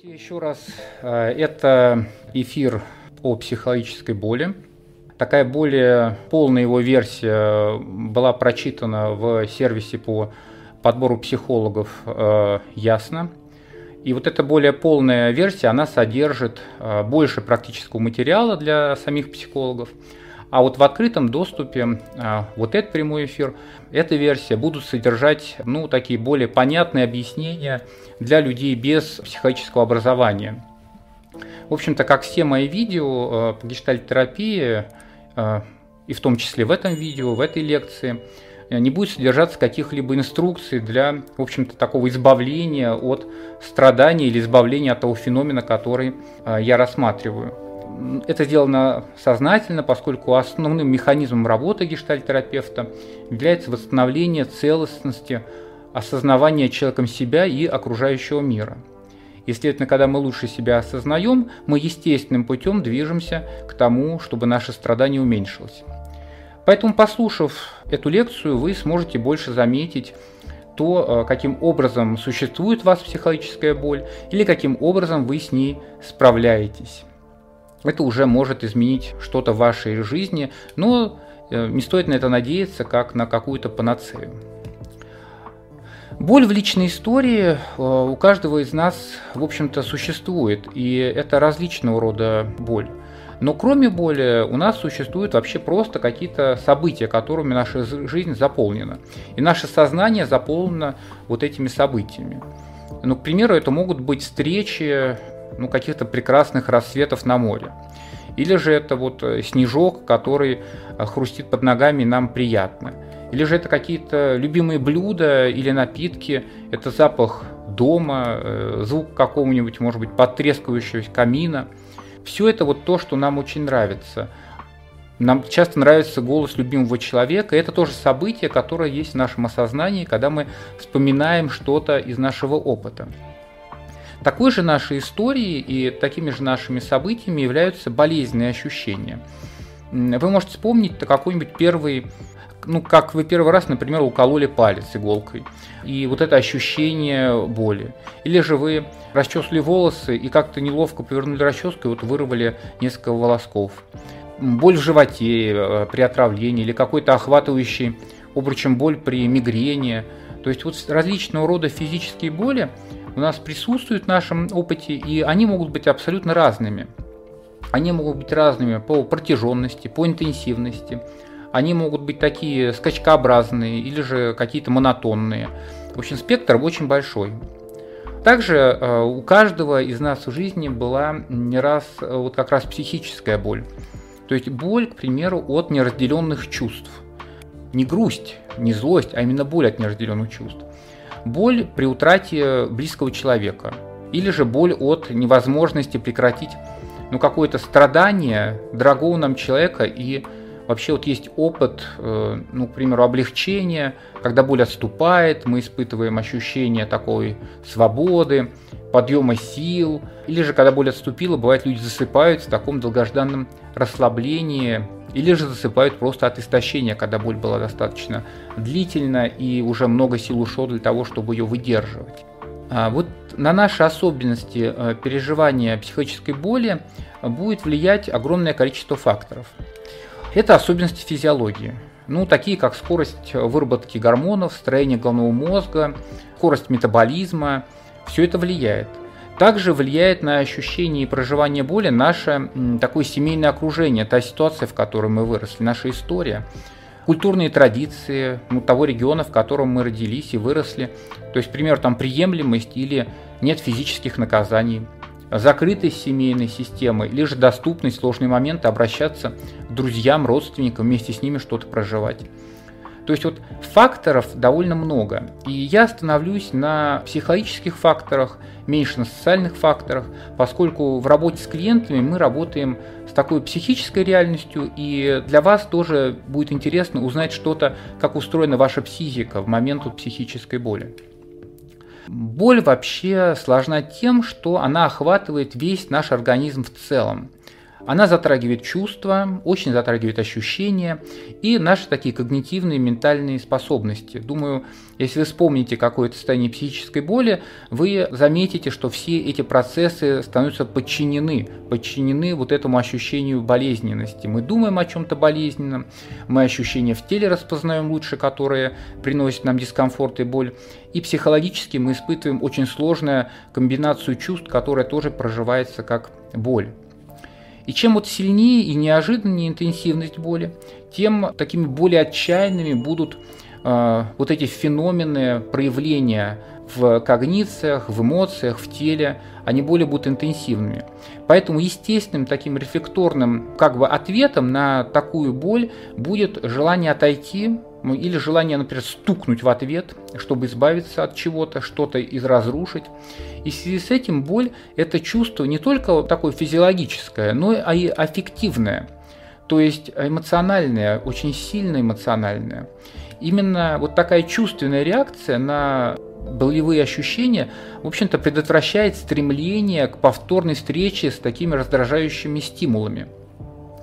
[0.00, 0.66] Здравствуйте еще раз.
[1.02, 2.80] Э, это эфир
[3.22, 4.54] о психологической боли.
[5.18, 10.32] Такая более полная его версия была прочитана в сервисе по
[10.82, 13.30] подбору психологов э, «Ясно».
[14.02, 19.90] И вот эта более полная версия, она содержит э, больше практического материала для самих психологов.
[20.50, 22.00] А вот в открытом доступе
[22.56, 23.54] вот этот прямой эфир,
[23.92, 27.82] эта версия будут содержать ну, такие более понятные объяснения
[28.18, 30.64] для людей без психологического образования.
[31.70, 34.84] В общем-то, как все мои видео э, по гештальт-терапии,
[35.36, 35.60] э,
[36.08, 38.20] и в том числе в этом видео, в этой лекции,
[38.70, 43.24] э, не будет содержаться каких-либо инструкций для, в общем-то, такого избавления от
[43.62, 47.69] страдания или избавления от того феномена, который я рассматриваю.
[48.26, 52.90] Это сделано сознательно, поскольку основным механизмом работы гештальтерапевта
[53.30, 55.42] является восстановление целостности
[55.92, 58.78] осознавание человеком себя и окружающего мира.
[59.52, 65.20] Следовательно, когда мы лучше себя осознаем, мы естественным путем движемся к тому, чтобы наше страдание
[65.20, 65.82] уменьшилось.
[66.66, 70.14] Поэтому, послушав эту лекцию, вы сможете больше заметить
[70.76, 75.78] то, э, каким образом существует у вас психологическая боль или каким образом вы с ней
[76.02, 77.04] справляетесь.
[77.82, 81.18] Это уже может изменить что-то в вашей жизни, но
[81.50, 84.32] э, не стоит на это надеяться как на какую-то панацею.
[86.18, 92.00] Боль в личной истории э, у каждого из нас, в общем-то, существует, и это различного
[92.00, 92.90] рода боль.
[93.40, 98.98] Но кроме боли у нас существуют вообще просто какие-то события, которыми наша жизнь заполнена.
[99.36, 102.42] И наше сознание заполнено вот этими событиями.
[103.02, 105.16] Ну, к примеру, это могут быть встречи
[105.60, 107.70] ну, каких-то прекрасных рассветов на море.
[108.36, 110.60] Или же это вот э, снежок, который
[110.98, 112.94] э, хрустит под ногами, и нам приятно.
[113.30, 120.00] Или же это какие-то любимые блюда или напитки, это запах дома, э, звук какого-нибудь, может
[120.00, 121.68] быть, потрескивающегося камина.
[122.24, 124.30] Все это вот то, что нам очень нравится.
[125.18, 127.54] Нам часто нравится голос любимого человека.
[127.54, 130.46] И это тоже событие, которое есть в нашем осознании, когда мы
[130.78, 133.06] вспоминаем что-то из нашего опыта.
[134.22, 139.20] Такой же нашей историей и такими же нашими событиями являются болезненные ощущения.
[139.92, 142.06] Вы можете вспомнить какой-нибудь первый
[142.66, 145.44] ну, как вы первый раз, например, укололи палец иголкой,
[145.84, 147.94] и вот это ощущение боли.
[148.24, 153.72] Или же вы расчесали волосы и как-то неловко повернули расческу и вот вырвали несколько волосков.
[154.38, 157.98] Боль в животе э, при отравлении или какой-то охватывающий
[158.34, 160.04] обручем боль при мигрени.
[160.42, 162.70] То есть вот различного рода физические боли
[163.16, 166.86] у нас присутствуют в нашем опыте, и они могут быть абсолютно разными.
[167.72, 171.00] Они могут быть разными по протяженности, по интенсивности,
[171.52, 175.48] они могут быть такие скачкообразные или же какие-то монотонные.
[175.94, 177.32] В общем, спектр очень большой.
[178.24, 182.64] Также э, у каждого из нас в жизни была не раз э, вот как раз
[182.64, 183.64] психическая боль.
[184.28, 186.90] То есть боль, к примеру, от неразделенных чувств.
[187.72, 190.60] Не грусть, не злость, а именно боль от неразделенных чувств.
[191.24, 193.74] Боль при утрате близкого человека.
[194.12, 196.50] Или же боль от невозможности прекратить
[197.10, 200.24] ну, какое-то страдание дорогого нам человека и
[200.70, 206.86] Вообще вот есть опыт, э, ну, к примеру, облегчения, когда боль отступает, мы испытываем ощущение
[206.86, 208.52] такой свободы,
[208.92, 215.32] подъема сил, или же когда боль отступила, бывает люди засыпают в таком долгожданном расслаблении, или
[215.32, 218.24] же засыпают просто от истощения, когда боль была достаточно
[218.56, 222.24] длительна и уже много сил ушло для того, чтобы ее выдерживать.
[222.70, 223.06] А вот
[223.36, 226.80] на наши особенности э, переживания психической боли
[227.20, 229.46] будет влиять огромное количество факторов.
[230.34, 231.74] Это особенности физиологии.
[232.06, 235.96] Ну, такие как скорость выработки гормонов, строение головного мозга,
[236.36, 237.64] скорость метаболизма.
[238.06, 238.88] Все это влияет.
[239.40, 245.06] Также влияет на ощущение и проживание боли наше такое семейное окружение, та ситуация, в которой
[245.06, 246.46] мы выросли, наша история,
[247.06, 250.90] культурные традиции ну, того региона, в котором мы родились и выросли.
[251.32, 253.08] То есть, например, там приемлемость или
[253.40, 254.86] нет физических наказаний–
[255.30, 259.32] закрытость семейной системы, же доступность в сложные моменты обращаться
[259.70, 262.20] к друзьям, родственникам, вместе с ними что-то проживать.
[263.10, 263.40] То есть вот
[263.72, 265.32] факторов довольно много.
[265.44, 270.04] И я остановлюсь на психологических факторах, меньше на социальных факторах,
[270.38, 272.78] поскольку в работе с клиентами мы работаем
[273.08, 278.80] с такой психической реальностью, и для вас тоже будет интересно узнать что-то, как устроена ваша
[278.80, 280.94] психика в момент психической боли.
[282.06, 287.32] Боль вообще сложна тем, что она охватывает весь наш организм в целом.
[287.86, 291.02] Она затрагивает чувства, очень затрагивает ощущения
[291.42, 294.18] и наши такие когнитивные, ментальные способности.
[294.18, 294.64] Думаю,
[294.98, 301.48] если вы вспомните какое-то состояние психической боли, вы заметите, что все эти процессы становятся подчинены,
[301.70, 304.26] подчинены вот этому ощущению болезненности.
[304.26, 305.86] Мы думаем о чем-то болезненном,
[306.28, 310.54] мы ощущения в теле распознаем лучше, которые приносят нам дискомфорт и боль.
[310.92, 316.68] И психологически мы испытываем очень сложную комбинацию чувств, которая тоже проживается как боль.
[317.70, 320.50] И чем вот сильнее и неожиданнее интенсивность боли,
[320.92, 323.16] тем такими более отчаянными будут
[323.62, 326.40] э, вот эти феномены проявления
[326.74, 330.84] в когнициях, в эмоциях, в теле, они более будут интенсивными.
[331.28, 338.56] Поэтому естественным таким рефлекторным как бы ответом на такую боль будет желание отойти, или желание,
[338.56, 342.84] например, стукнуть в ответ, чтобы избавиться от чего-то, что-то из разрушить.
[343.44, 348.88] И в связи с этим боль– это чувство не только такое физиологическое, но и аффективное,
[349.48, 352.68] то есть эмоциональное, очень сильно эмоциональное.
[353.20, 357.50] Именно вот такая чувственная реакция на болевые ощущения,
[357.82, 363.08] в общем-то, предотвращает стремление к повторной встрече с такими раздражающими стимулами–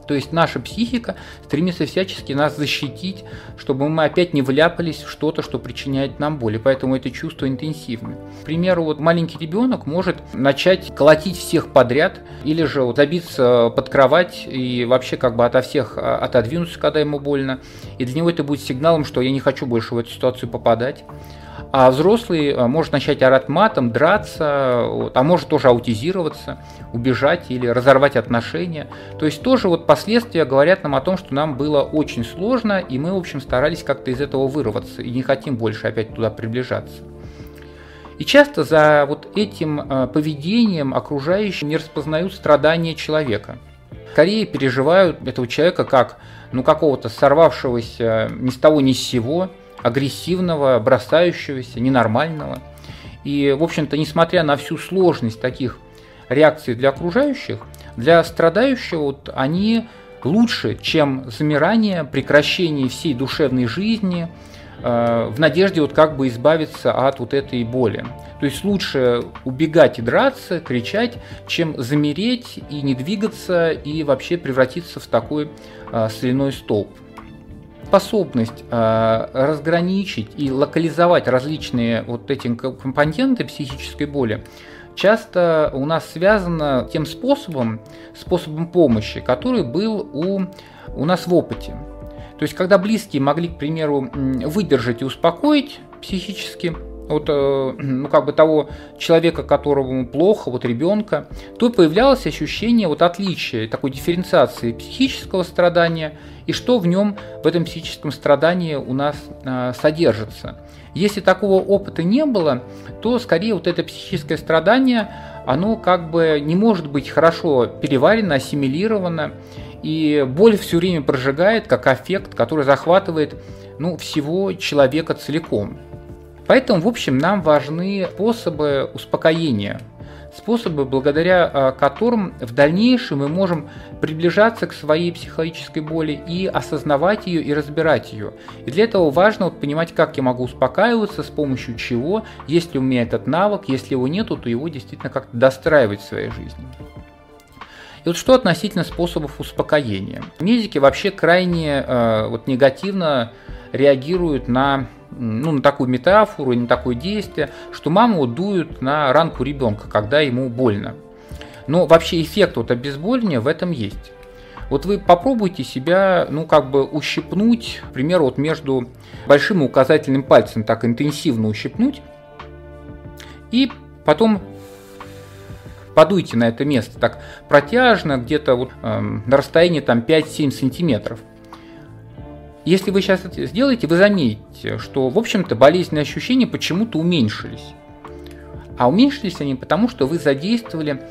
[0.07, 3.23] то есть наша психика стремится всячески нас защитить,
[3.57, 6.55] чтобы мы опять не вляпались в что-то, что причиняет нам боль.
[6.55, 8.15] И поэтому это чувство интенсивно.
[8.41, 13.89] К примеру, вот маленький ребенок может начать колотить всех подряд, или же вот забиться под
[13.89, 17.59] кровать и вообще как бы ото всех а, отодвинуться, когда ему больно.
[17.97, 21.03] И для него это будет сигналом, что я не хочу больше в эту ситуацию попадать.
[21.71, 26.59] А взрослый э, может начать орать матом, драться, вот, а может тоже аутизироваться,
[26.93, 28.87] убежать или разорвать отношения.
[29.19, 32.97] То есть тоже вот последствия говорят нам о том, что нам было очень сложно, и
[32.97, 37.03] мы, в общем, старались как-то из этого вырваться и не хотим больше опять туда приближаться.
[38.17, 43.57] И часто за вот этим э, поведением окружающие не распознают страдания человека.
[44.13, 46.17] Скорее переживают этого человека как
[46.51, 49.49] ну, какого-то сорвавшегося ни с того ни с сего,
[49.87, 52.59] агрессивного, бросающегося, ненормального.
[53.23, 55.79] И, в общем-то, несмотря на всю сложность таких
[56.29, 57.59] реакций для окружающих,
[57.95, 59.87] для страдающего вот, они
[60.23, 64.27] лучше, чем замирание, прекращение всей душевной жизни,
[64.83, 68.05] э, в надежде вот как бы избавиться от вот этой боли.
[68.39, 71.17] То есть лучше убегать и драться, кричать,
[71.47, 75.49] чем замереть и не двигаться и вообще превратиться в такой
[75.91, 76.89] э, соляной столб
[77.87, 84.43] способность э, разграничить и локализовать различные вот эти компоненты психической боли
[84.95, 87.79] часто у нас связана тем способом,
[88.13, 90.41] способом помощи, который был у,
[90.93, 91.77] у нас в опыте.
[92.37, 96.75] То есть, когда близкие могли, к примеру, выдержать и успокоить психически
[97.07, 101.27] вот, э, ну, как бы того человека, которому плохо, вот ребенка,
[101.57, 107.65] то появлялось ощущение вот отличия, такой дифференциации психического страдания и что в нем, в этом
[107.65, 110.57] психическом страдании у нас э, содержится.
[110.93, 112.63] Если такого опыта не было,
[113.01, 115.11] то скорее вот это психическое страдание,
[115.45, 119.33] оно как бы не может быть хорошо переварено, ассимилировано,
[119.83, 123.35] и боль все время прожигает как аффект, который захватывает
[123.79, 125.77] ну, всего человека целиком.
[126.47, 129.81] Поэтому, в общем, нам важны способы успокоения,
[130.35, 133.69] способы, благодаря а, которым в дальнейшем мы можем
[134.01, 138.33] приближаться к своей психологической боли и осознавать ее и разбирать ее.
[138.65, 142.81] И для этого важно вот понимать, как я могу успокаиваться, с помощью чего, если у
[142.81, 146.63] меня этот навык, если его нету, то его действительно как-то достраивать в своей жизни.
[148.05, 150.23] И вот что относительно способов успокоения.
[150.39, 153.33] Медики вообще крайне э, вот, негативно
[153.73, 159.87] реагируют на ну, на такую метафору, на такое действие, что маму дуют на ранку ребенка,
[159.87, 160.95] когда ему больно.
[161.67, 164.11] Но вообще эффект от обезболивания в этом есть.
[164.69, 168.89] Вот вы попробуйте себя, ну, как бы ущипнуть, к примеру, вот между
[169.25, 172.01] большим и указательным пальцем так интенсивно ущипнуть,
[173.51, 173.71] и
[174.03, 174.41] потом
[175.95, 181.19] подуйте на это место так протяжно, где-то вот, э, на расстоянии там 5-7 сантиметров.
[182.67, 187.63] Если вы сейчас это сделаете, вы заметите, что, в общем-то, болезненные ощущения почему-то уменьшились.
[188.77, 191.01] А уменьшились они потому, что вы задействовали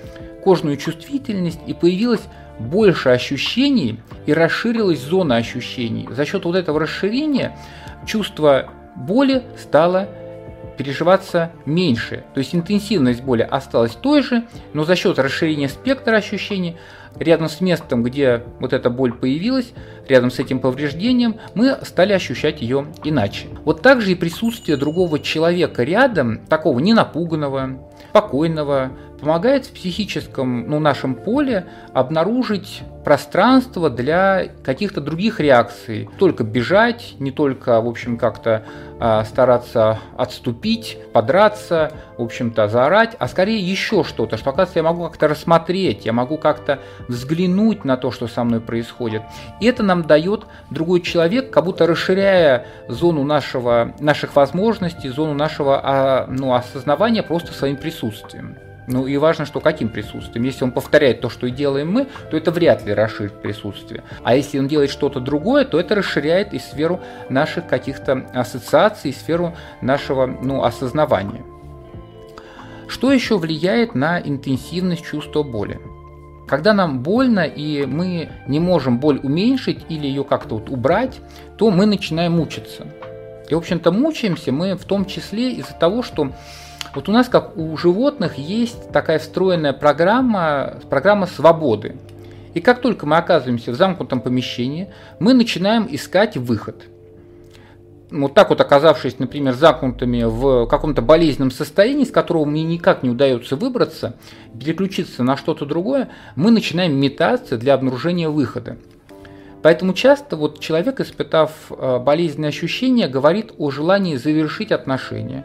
[0.44, 2.20] кожную чувствительность и появилось
[2.58, 6.06] больше ощущений и расширилась зона ощущений.
[6.10, 7.56] За счет вот этого расширения
[8.04, 10.10] чувство боли стало
[10.76, 12.24] переживаться меньше.
[12.34, 14.44] То есть интенсивность боли осталась той же,
[14.74, 16.76] но за счет расширения спектра ощущений
[17.18, 19.72] рядом с местом, где вот эта боль появилась,
[20.08, 23.46] рядом с этим повреждением, мы стали ощущать ее иначе.
[23.64, 27.78] Вот также и присутствие другого человека рядом, такого ненапуганного,
[28.10, 36.08] спокойного, помогает в психическом, ну, нашем поле обнаружить пространство для каких-то других реакций.
[36.10, 38.64] Не только бежать, не только, в общем, как-то
[38.98, 45.04] э, стараться отступить, подраться, в общем-то, заорать, а скорее еще что-то, что, оказывается, я могу
[45.04, 49.22] как-то рассмотреть, я могу как-то взглянуть на то, что со мной происходит.
[49.60, 55.80] И это нам дает другой человек, как будто расширяя зону нашего, наших возможностей, зону нашего
[55.82, 58.56] а, ну, осознавания просто своим присутствием.
[58.86, 60.44] Ну и важно, что каким присутствием.
[60.44, 64.04] Если он повторяет то, что и делаем мы, то это вряд ли расширит присутствие.
[64.22, 69.14] А если он делает что-то другое, то это расширяет и сферу наших каких-то ассоциаций, и
[69.14, 71.44] сферу нашего ну, осознавания.
[72.88, 75.80] Что еще влияет на интенсивность чувства боли?
[76.46, 81.20] Когда нам больно и мы не можем боль уменьшить или ее как-то вот убрать,
[81.56, 82.86] то мы начинаем мучиться.
[83.48, 86.32] И, в общем-то, мучаемся мы в том числе из-за того, что
[86.94, 91.96] вот у нас, как у животных, есть такая встроенная программа, программа свободы.
[92.54, 94.88] И как только мы оказываемся в замкнутом помещении,
[95.18, 96.84] мы начинаем искать выход.
[98.10, 103.10] Вот так вот оказавшись, например, замкнутыми в каком-то болезненном состоянии, из которого мне никак не
[103.10, 104.14] удается выбраться,
[104.58, 108.76] переключиться на что-то другое, мы начинаем метаться для обнаружения выхода.
[109.62, 115.44] Поэтому часто вот человек, испытав э, болезненные ощущения, говорит о желании завершить отношения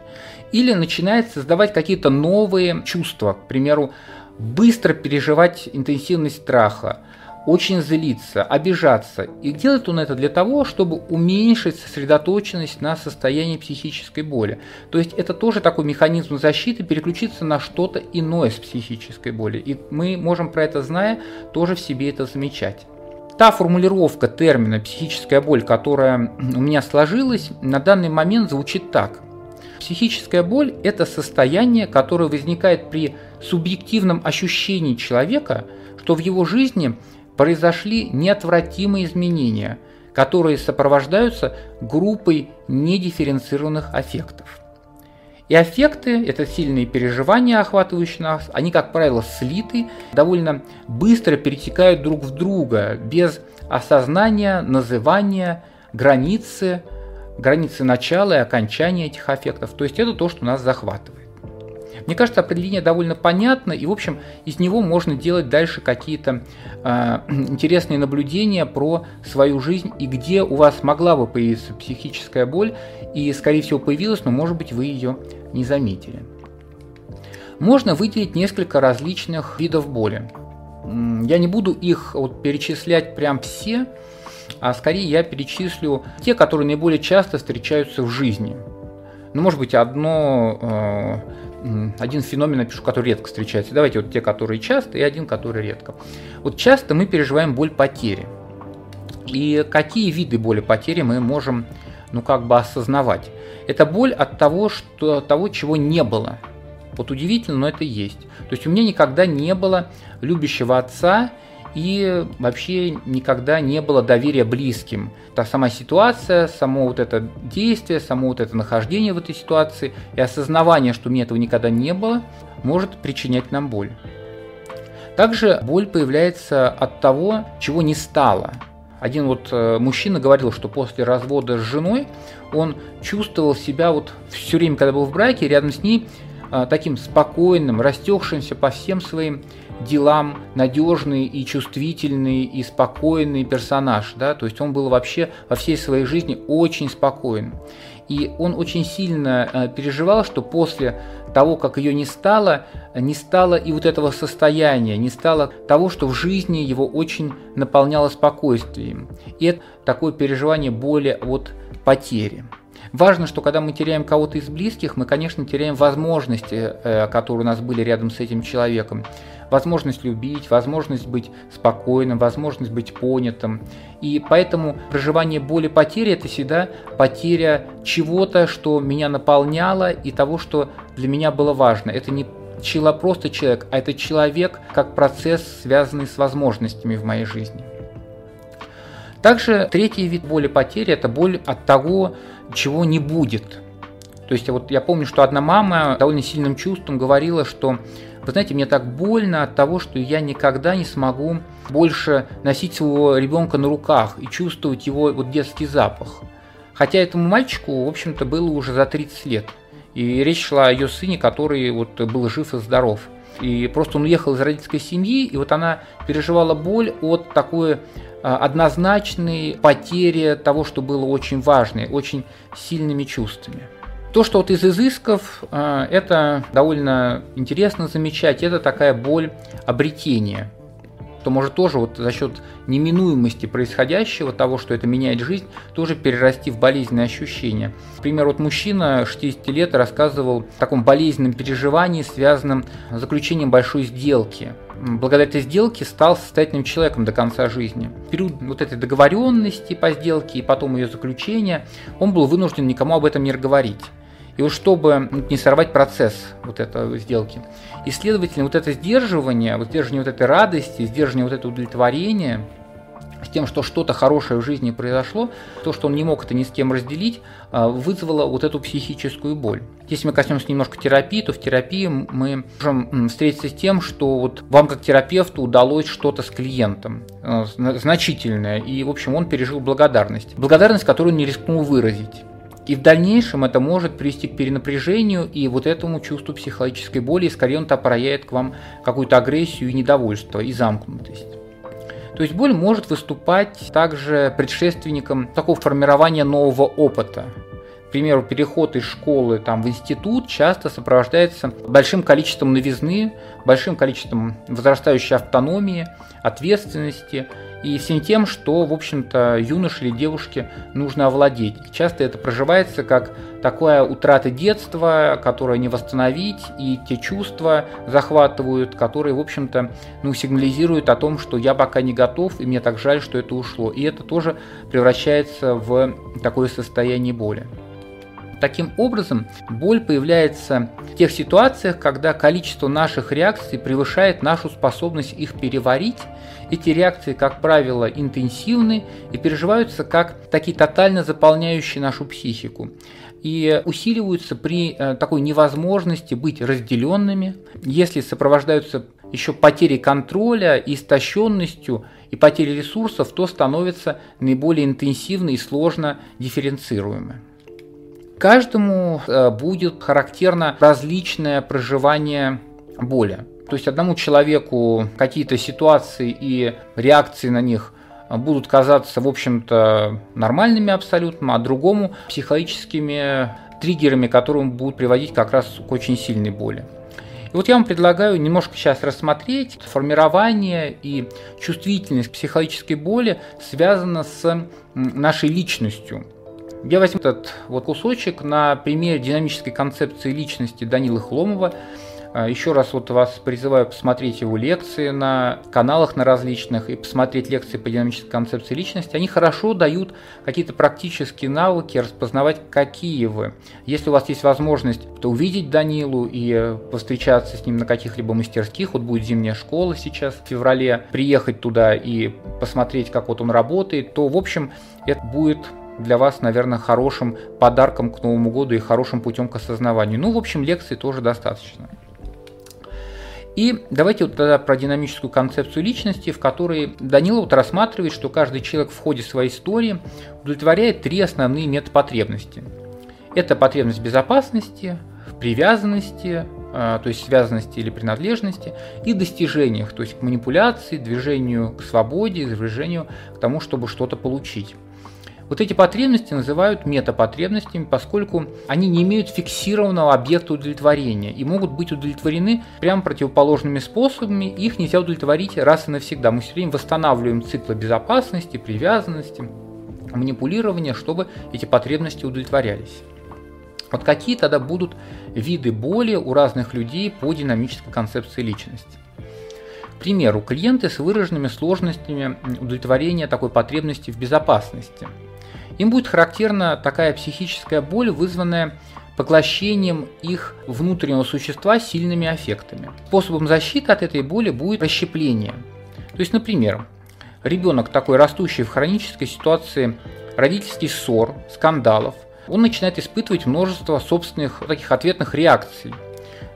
[0.52, 3.92] или начинает создавать какие-то новые чувства, к примеру,
[4.38, 7.00] быстро переживать интенсивность страха,
[7.46, 9.26] очень злиться, обижаться.
[9.42, 14.60] И делает он это для того, чтобы уменьшить сосредоточенность на состоянии психической боли.
[14.90, 19.58] То есть это тоже такой механизм защиты, переключиться на что-то иное с психической боли.
[19.58, 21.20] И мы можем про это, зная,
[21.52, 22.86] тоже в себе это замечать.
[23.38, 29.20] Та формулировка термина «психическая боль», которая у меня сложилась, на данный момент звучит так–
[29.82, 35.66] Психическая боль– это состояние, которое возникает при субъективном ощущении человека,
[36.00, 36.94] что в его жизни
[37.36, 39.78] произошли неотвратимые изменения,
[40.14, 44.58] которые сопровождаются группой недифференцированных аффектов.
[45.48, 52.22] И аффекты– это сильные переживания, охватывающие нас, они, как правило, слиты, довольно быстро перетекают друг
[52.22, 56.82] в друга, без осознания, называния, границы,
[57.38, 59.72] границы начала и окончания этих аффектов.
[59.74, 61.21] То есть это то, что нас захватывает.
[62.06, 66.42] Мне кажется, определение довольно понятно, и, в общем, из него можно делать дальше какие-то
[66.84, 72.74] э, интересные наблюдения про свою жизнь и где у вас могла бы появиться психическая боль,
[73.14, 75.18] и, скорее всего, появилась, но, может быть, вы ее
[75.52, 76.20] не заметили.
[77.58, 80.28] Можно выделить несколько различных видов боли.
[80.84, 83.86] Я не буду их вот перечислять прям все,
[84.60, 88.56] а скорее я перечислю те, которые наиболее часто встречаются в жизни.
[89.34, 91.41] Ну, может быть, одно, э,
[91.98, 93.74] один феномен напишу, который редко встречается.
[93.74, 95.94] Давайте вот те, которые часто, и один, который редко.
[96.42, 98.26] Вот часто мы переживаем боль потери.
[99.26, 101.66] И какие виды боли потери мы можем,
[102.10, 103.30] ну, как бы осознавать?
[103.68, 106.38] Это боль от того, что, того, чего не было.
[106.96, 108.20] Вот удивительно, но это есть.
[108.20, 109.88] То есть у меня никогда не было
[110.20, 111.30] любящего отца,
[111.74, 115.10] и вообще никогда не было доверия близким.
[115.34, 120.20] Та сама ситуация, само вот это действие, само вот это нахождение в этой ситуации и
[120.20, 122.22] осознавание, что меня этого никогда не было,
[122.62, 123.90] может причинять нам боль.
[125.16, 128.52] Также боль появляется от того, чего не стало.
[129.00, 132.06] Один вот э, мужчина говорил, что после развода с женой
[132.52, 136.06] он чувствовал себя вот все время, когда был в браке, рядом с ней
[136.52, 139.42] э, таким спокойным, растекшимся по всем своим
[139.84, 145.76] делам надежный и чувствительный и спокойный персонаж, да, то есть он был вообще во всей
[145.76, 147.54] своей жизни очень спокоен.
[148.08, 151.00] И он очень сильно э, переживал, что после
[151.32, 156.06] того, как ее не стало, не стало и вот этого состояния, не стало того, что
[156.06, 159.08] в жизни его очень наполняло спокойствием.
[159.38, 161.52] И это такое переживание боли от
[161.84, 162.44] потери.
[162.92, 167.46] Важно, что когда мы теряем кого-то из близких, мы, конечно, теряем возможности, э, которые у
[167.46, 169.04] нас были рядом с этим человеком
[169.52, 173.60] возможность любить, возможность быть спокойным, возможность быть понятым.
[174.00, 176.68] И поэтому проживание боли потери– это всегда
[176.98, 181.90] потеря чего-то, что меня наполняло и того, что для меня было важно.
[181.90, 182.26] Это не
[182.62, 187.62] человек, просто человек, а это человек как процесс, связанный с возможностями в моей жизни.
[189.20, 192.16] Также третий вид боли потери– это боль от того,
[192.54, 193.60] чего не будет.
[194.26, 197.78] То есть вот я помню, что одна мама довольно сильным чувством говорила, что
[198.24, 201.38] вы знаете, мне так больно от того, что я никогда не смогу
[201.68, 206.22] больше носить своего ребенка на руках и чувствовать его вот детский запах.
[206.72, 209.46] Хотя этому мальчику, в общем-то, было уже за 30 лет.
[209.94, 213.00] И речь шла о ее сыне, который вот был жив и здоров.
[213.40, 217.78] И просто он уехал из родительской семьи, и вот она переживала боль от такой
[218.22, 222.24] а, однозначной потери того, что было очень важной, очень
[222.56, 223.68] сильными чувствами.
[224.12, 229.30] То, что вот из изысков, а, это довольно интересно замечать, это такая боль
[229.66, 230.50] обретения–
[231.22, 232.32] то может тоже вот за счет
[232.66, 237.72] неминуемости происходящего, того, что это меняет жизнь, тоже перерасти в болезненные ощущения.
[237.96, 244.52] Например, вот мужчина 60 лет рассказывал о таком болезненном переживании, связанном с заключением большой сделки.
[244.80, 247.90] Благодаря этой сделке стал состоятельным человеком до конца жизни.
[248.08, 251.66] В период вот этой договоренности по сделке и потом ее заключения
[252.00, 253.80] он был вынужден никому об этом не говорить.
[254.36, 257.40] И вот чтобы не сорвать процесс вот этой сделки.
[257.84, 262.40] И, следовательно, вот это сдерживание, вот сдерживание вот этой радости, сдерживание вот это удовлетворение
[263.24, 265.30] с тем, что что-то хорошее в жизни произошло,
[265.64, 267.20] то, что он не мог это ни с кем разделить,
[267.50, 269.62] а, вызвало вот эту психическую боль.
[269.88, 274.42] Если мы коснемся немножко терапии, то в терапии мы можем встретиться с тем, что вот
[274.48, 280.34] вам как терапевту удалось что-то с клиентом а, значительное, и, в общем, он пережил благодарность.
[280.36, 282.24] Благодарность, которую он не рискнул выразить.
[282.66, 287.30] И в дальнейшем это может привести к перенапряжению и вот этому чувству психологической боли, и
[287.30, 288.54] скорее он-то проявит к вам
[288.84, 291.26] какую-то агрессию и недовольство, и замкнутость.
[292.16, 297.24] То есть боль может выступать также предшественником такого формирования нового опыта.
[297.92, 303.12] Примеру, переход из школы там, в институт часто сопровождается большим количеством новизны,
[303.44, 305.86] большим количеством возрастающей автономии,
[306.22, 307.26] ответственности
[307.62, 311.54] и всем тем, что, в общем-то, юноше или девушке нужно овладеть.
[311.70, 319.14] Часто это проживается как такая утрата детства, которое не восстановить, и те чувства захватывают, которые,
[319.14, 319.70] в общем-то,
[320.02, 323.34] ну, сигнализируют о том, что я пока не готов, и мне так жаль, что это
[323.34, 323.70] ушло.
[323.70, 324.36] И это тоже
[324.70, 327.46] превращается в такое состояние боли.
[328.42, 335.34] Таким образом, боль появляется в тех ситуациях, когда количество наших реакций превышает нашу способность их
[335.34, 336.00] переварить.
[336.50, 338.82] Эти реакции, как правило, интенсивны
[339.12, 342.70] и переживаются как такие тотально заполняющие нашу психику
[343.22, 352.16] и усиливаются при э, такой невозможности быть разделенными, если сопровождаются еще потерей контроля, истощенностью и
[352.16, 357.20] потерей ресурсов, то становятся наиболее интенсивны и сложно дифференцируемы.
[358.22, 362.38] Каждому э, будет характерно различное проживание
[362.78, 363.26] боли.
[363.48, 367.74] То есть одному человеку какие-то ситуации и реакции на них
[368.08, 375.58] будут казаться, в общем-то, нормальными абсолютно, а другому психологическими триггерами, которые будут приводить как раз
[375.68, 376.64] к очень сильной боли.
[377.32, 381.08] И вот я вам предлагаю немножко сейчас рассмотреть формирование и
[381.40, 386.06] чувствительность психологической боли связано с нашей личностью.
[386.64, 391.52] Я возьму этот вот кусочек на примере динамической концепции личности Данила Хломова.
[392.14, 397.28] А, Еще раз вот вас призываю посмотреть его лекции на каналах на различных и посмотреть
[397.28, 398.94] лекции по динамической концепции личности.
[398.94, 399.92] Они хорошо дают
[400.24, 403.34] какие-то практические навыки распознавать, какие вы.
[403.66, 408.74] Если у вас есть возможность то увидеть Данилу и повстречаться с ним на каких-либо мастерских,
[408.74, 413.94] вот будет зимняя школа сейчас в феврале, приехать туда и посмотреть, как вот он работает,
[413.94, 414.52] то, в общем,
[414.86, 415.38] это будет
[415.78, 420.00] для вас, наверное, хорошим подарком к Новому году и хорошим путем к осознаванию.
[420.00, 421.68] Ну, в общем, лекций тоже достаточно.
[423.34, 428.42] И давайте вот тогда про динамическую концепцию личности, в которой Данила вот рассматривает, что каждый
[428.42, 429.78] человек в ходе своей истории
[430.22, 432.44] удовлетворяет три основные метапотребности.
[433.14, 434.76] Это потребность безопасности,
[435.18, 438.52] привязанности, а, то есть связанности или принадлежности,
[438.84, 444.54] и достижениях, то есть к манипуляции, движению к свободе, движению к тому, чтобы что-то получить.
[445.32, 451.72] Вот эти потребности называют метапотребностями, поскольку они не имеют фиксированного объекта удовлетворения и могут быть
[451.72, 456.10] удовлетворены прямо противоположными способами, их нельзя удовлетворить раз и навсегда.
[456.10, 459.26] Мы все время восстанавливаем циклы безопасности, привязанности,
[459.94, 462.82] манипулирования, чтобы эти потребности удовлетворялись.
[463.70, 464.76] Вот какие тогда будут
[465.14, 468.76] виды боли у разных людей по динамической концепции личности?
[469.78, 474.86] К примеру, клиенты с выраженными сложностями удовлетворения такой потребности в безопасности–
[475.58, 478.58] им будет характерна такая психическая боль, вызванная
[478.96, 482.70] поглощением их внутреннего существа сильными аффектами.
[482.88, 485.34] Способом защиты от этой боли будет расщепление.
[485.92, 486.66] То есть, например,
[487.22, 489.76] ребенок такой растущий в хронической ситуации
[490.16, 491.94] родительских ссор, скандалов,
[492.28, 495.74] он начинает испытывать множество собственных таких ответных реакций.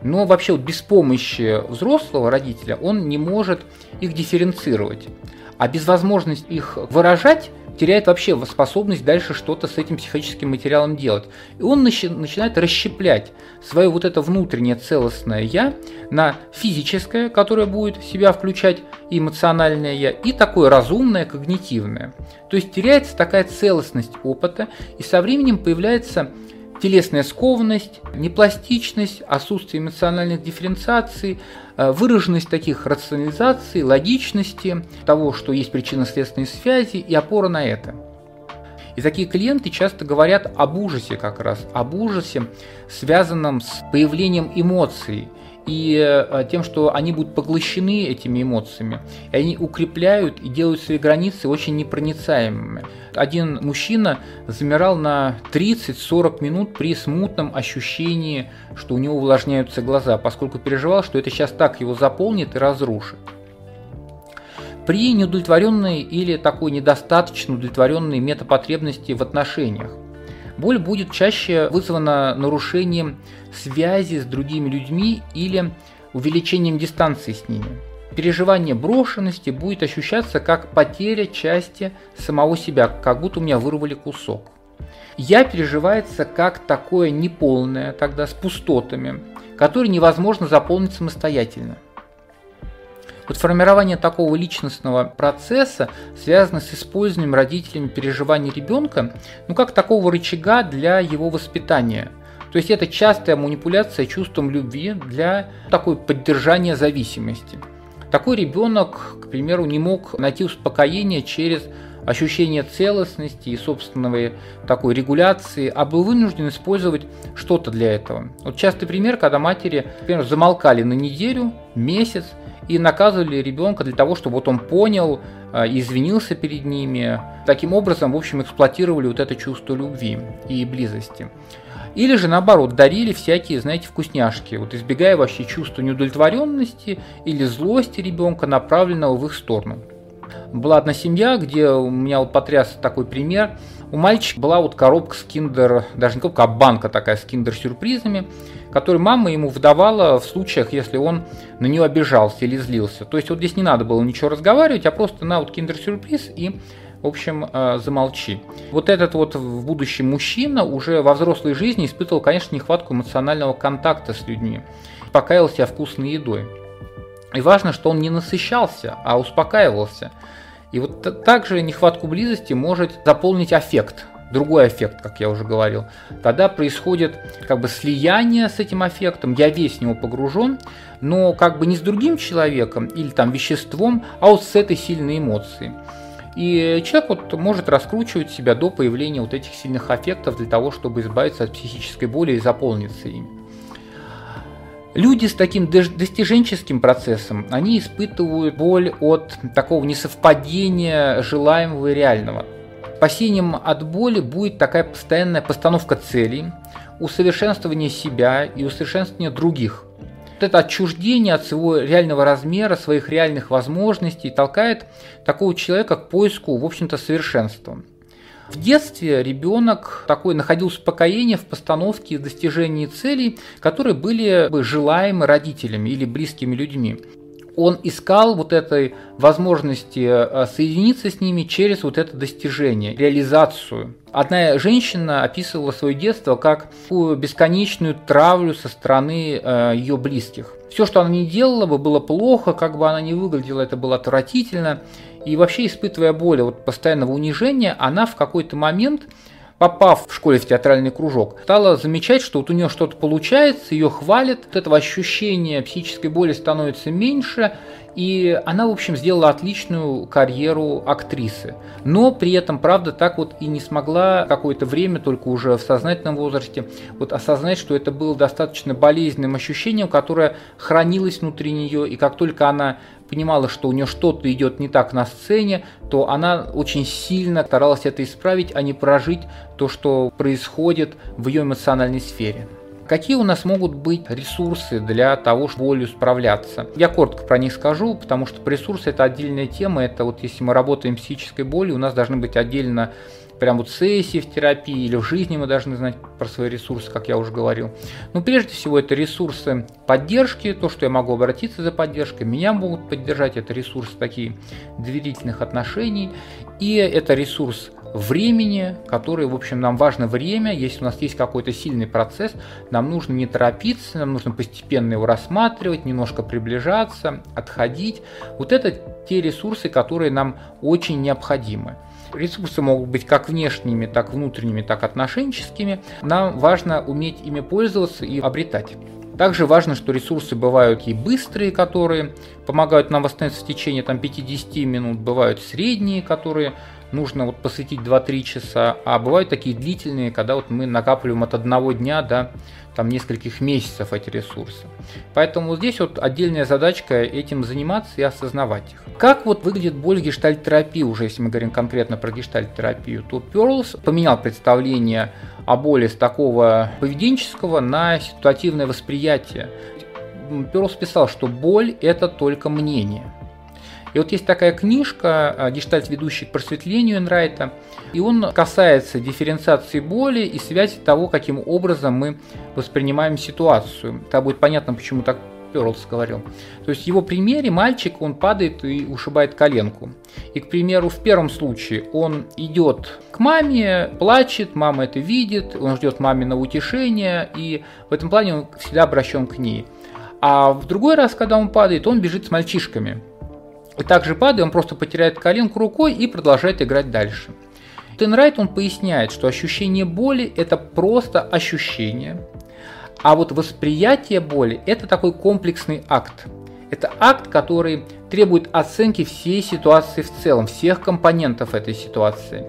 [0.02, 3.60] но вообще вот без помощи взрослого родителя он не может
[4.00, 5.08] их дифференцировать.
[5.58, 11.24] А без возможности их выражать теряет вообще способность дальше что-то с этим психическим материалом делать.
[11.58, 15.74] И он начи- начинает расщеплять свое вот это внутреннее целостное «я»
[16.10, 18.78] на физическое, которое будет в себя включать
[19.10, 22.14] эмоциональное «я», и такое разумное, когнитивное.
[22.50, 26.30] То есть теряется такая целостность опыта, и со временем появляется
[26.80, 31.38] телесная скованность, непластичность, отсутствие эмоциональных дифференциаций,
[31.76, 37.94] э, выраженность таких рационализаций, логичности, того, что есть причинно-следственные связи и опора на это.
[38.96, 42.44] И такие клиенты часто говорят об ужасе как раз, об ужасе,
[42.88, 45.28] связанном с появлением эмоций–
[45.66, 49.00] и э, тем, что они будут поглощены этими эмоциями,
[49.32, 52.84] и они укрепляют и делают свои границы очень непроницаемыми.
[53.14, 60.58] Один мужчина замирал на 30-40 минут при смутном ощущении, что у него увлажняются глаза, поскольку
[60.58, 63.18] переживал, что это сейчас так его заполнит и разрушит.
[64.86, 69.90] При неудовлетворенной или такой недостаточно удовлетворенной метапотребности в отношениях
[70.58, 73.18] боль будет чаще вызвана нарушением
[73.52, 75.70] связи с другими людьми или
[76.12, 77.66] увеличением дистанции с ними.
[78.14, 84.50] Переживание брошенности будет ощущаться как потеря части самого себя, как будто у меня вырвали кусок.
[85.18, 89.20] Я переживается как такое неполное, тогда с пустотами,
[89.56, 91.78] которые невозможно заполнить самостоятельно.
[93.28, 99.14] Вот формирование такого личностного процесса связано с использованием родителями переживаний ребенка,
[99.48, 102.10] ну как такого рычага для его воспитания–
[102.56, 107.58] то есть это частая манипуляция чувством любви для такой поддержания зависимости.
[108.10, 111.64] Такой ребенок, к примеру, не мог найти успокоение через
[112.06, 114.32] ощущение целостности и собственной
[114.66, 117.02] такой регуляции, а был вынужден использовать
[117.34, 118.30] что-то для этого.
[118.42, 122.24] Вот частый пример, когда матери, например, замолкали на неделю, месяц
[122.68, 125.20] и наказывали ребенка для того, чтобы вот он понял,
[125.52, 127.20] а, извинился перед ними.
[127.46, 131.28] Таким образом, в общем, эксплуатировали вот это чувство любви и близости.
[131.94, 138.46] Или же наоборот, дарили всякие, знаете, вкусняшки, вот избегая вообще чувства неудовлетворенности или злости ребенка,
[138.46, 139.78] направленного в их сторону.
[140.52, 143.58] Была одна семья, где у меня вот потряс такой пример.
[143.92, 148.26] У мальчика была вот коробка с киндер, даже не коробка, а банка такая с киндер-сюрпризами,
[148.72, 151.22] которую мама ему выдавала в случаях, если он
[151.60, 153.04] на нее обижался или злился.
[153.04, 156.60] То есть вот здесь не надо было ничего разговаривать, а просто на вот киндер-сюрприз и
[157.02, 158.40] в общем, э, замолчи.
[158.72, 164.12] Вот этот вот в будущем мужчина уже во взрослой жизни испытывал, конечно, нехватку эмоционального контакта
[164.12, 164.62] с людьми,
[165.12, 166.48] покаялся себя вкусной едой.
[167.34, 170.10] И важно, что он не насыщался, а успокаивался.
[170.72, 175.86] И вот также нехватку близости может заполнить аффект, другой эффект, как я уже говорил.
[176.22, 180.58] Тогда происходит как бы слияние с этим эффектом, я весь в него погружен,
[181.00, 185.18] но как бы не с другим человеком или там веществом, а вот с этой сильной
[185.18, 185.72] эмоцией.
[186.34, 191.00] И человек вот может раскручивать себя до появления вот этих сильных аффектов для того, чтобы
[191.00, 193.45] избавиться от психической боли и заполниться ими.
[194.96, 202.46] Люди с таким достиженческим процессом, они испытывают боль от такого несовпадения желаемого и реального.
[202.96, 206.46] Спасением от боли будет такая постоянная постановка целей,
[206.98, 209.84] усовершенствование себя и усовершенствование других.
[209.98, 214.86] Вот это отчуждение от своего реального размера, своих реальных возможностей толкает
[215.26, 217.82] такого человека к поиску, в общем-то, совершенства.
[218.48, 225.26] В детстве ребенок такой находил успокоение в постановке и достижении целей, которые были бы желаемы
[225.26, 227.00] родителями или близкими людьми
[227.56, 233.94] он искал вот этой возможности э, соединиться с ними через вот это достижение, реализацию.
[234.12, 240.52] Одна женщина описывала свое детство как бесконечную травлю со стороны э, ее близких.
[240.70, 243.96] Все, что она не делала бы, было плохо, как бы она ни выглядела, это было
[243.96, 244.80] отвратительно.
[245.24, 249.02] И вообще, испытывая боль от постоянного унижения, она в какой-то момент
[249.58, 253.88] попав в школе в театральный кружок, стала замечать, что вот у нее что-то получается, ее
[253.88, 257.56] хвалят, от этого ощущения психической боли становится меньше,
[257.94, 261.54] и она, в общем, сделала отличную карьеру актрисы.
[261.82, 266.16] Но при этом, правда, так вот и не смогла какое-то время, только уже в сознательном
[266.16, 266.66] возрасте,
[266.98, 272.50] вот осознать, что это было достаточно болезненным ощущением, которое хранилось внутри нее, и как только
[272.50, 272.76] она
[273.08, 277.84] понимала, что у нее что-то идет не так на сцене, то она очень сильно старалась
[277.84, 279.22] это исправить, а не прожить
[279.56, 282.48] то, что происходит в ее эмоциональной сфере.
[282.88, 286.68] Какие у нас могут быть ресурсы для того, чтобы болью справляться?
[286.76, 289.82] Я коротко про них скажу, потому что ресурсы это отдельная тема.
[289.82, 292.92] Это вот если мы работаем с психической болью, у нас должны быть отдельно
[293.38, 297.08] прям вот сессии в терапии или в жизни мы должны знать про свои ресурсы, как
[297.08, 297.70] я уже говорил.
[298.12, 302.88] Но прежде всего это ресурсы поддержки, то, что я могу обратиться за поддержкой, меня могут
[302.88, 304.36] поддержать, это ресурсы такие
[304.78, 306.10] доверительных отношений,
[306.60, 311.52] и это ресурс времени, который, в общем, нам важно время, если у нас есть какой-то
[311.52, 312.32] сильный процесс,
[312.70, 318.02] нам нужно не торопиться, нам нужно постепенно его рассматривать, немножко приближаться, отходить.
[318.38, 318.72] Вот это
[319.08, 321.76] те ресурсы, которые нам очень необходимы.
[322.16, 325.80] Ресурсы могут быть как внешними, так внутренними, так отношенческими.
[326.02, 328.76] Нам важно уметь ими пользоваться и обретать.
[329.18, 332.14] Также важно, что ресурсы бывают и быстрые, которые
[332.46, 336.52] помогают нам восстановиться в течение там, 50 минут, бывают средние, которые
[336.92, 341.72] нужно вот посвятить 2-3 часа, а бывают такие длительные, когда вот мы накапливаем от одного
[341.72, 342.32] дня до
[342.74, 344.66] там, нескольких месяцев эти ресурсы.
[345.14, 348.84] Поэтому вот здесь вот отдельная задачка этим заниматься и осознавать их.
[348.98, 354.20] Как вот выглядит боль гештальт-терапии, уже если мы говорим конкретно про гештальт-терапию, то Перлс поменял
[354.20, 355.12] представление
[355.46, 359.48] о боли с такого поведенческого на ситуативное восприятие.
[360.52, 363.12] Перлс писал, что боль– это только мнение–
[363.94, 367.52] и вот есть такая книжка а, «Гештальт, ведущий к просветлению» Энрайта,
[367.92, 372.18] и он касается дифференциации боли и связи того, каким образом мы
[372.54, 374.02] воспринимаем ситуацию.
[374.08, 375.18] Это будет понятно, почему так
[375.52, 376.20] Перлс говорил.
[376.64, 379.90] То есть в его примере мальчик, он падает и ушибает коленку.
[380.34, 385.76] И, к примеру, в первом случае он идет к маме, плачет, мама это видит, он
[385.76, 389.66] ждет маминого утешения, и в этом плане он всегда обращен к ней.
[390.20, 393.02] А в другой раз, когда он падает, он бежит с мальчишками–
[393.78, 397.30] и также падая, он просто потеряет коленку рукой и продолжает играть дальше.
[397.98, 402.20] Тенрайт он поясняет, что ощущение боли– это просто ощущение,
[403.02, 406.26] а вот восприятие боли– это такой комплексный акт.
[406.70, 412.44] Это акт, который требует оценки всей ситуации в целом, всех компонентов этой ситуации.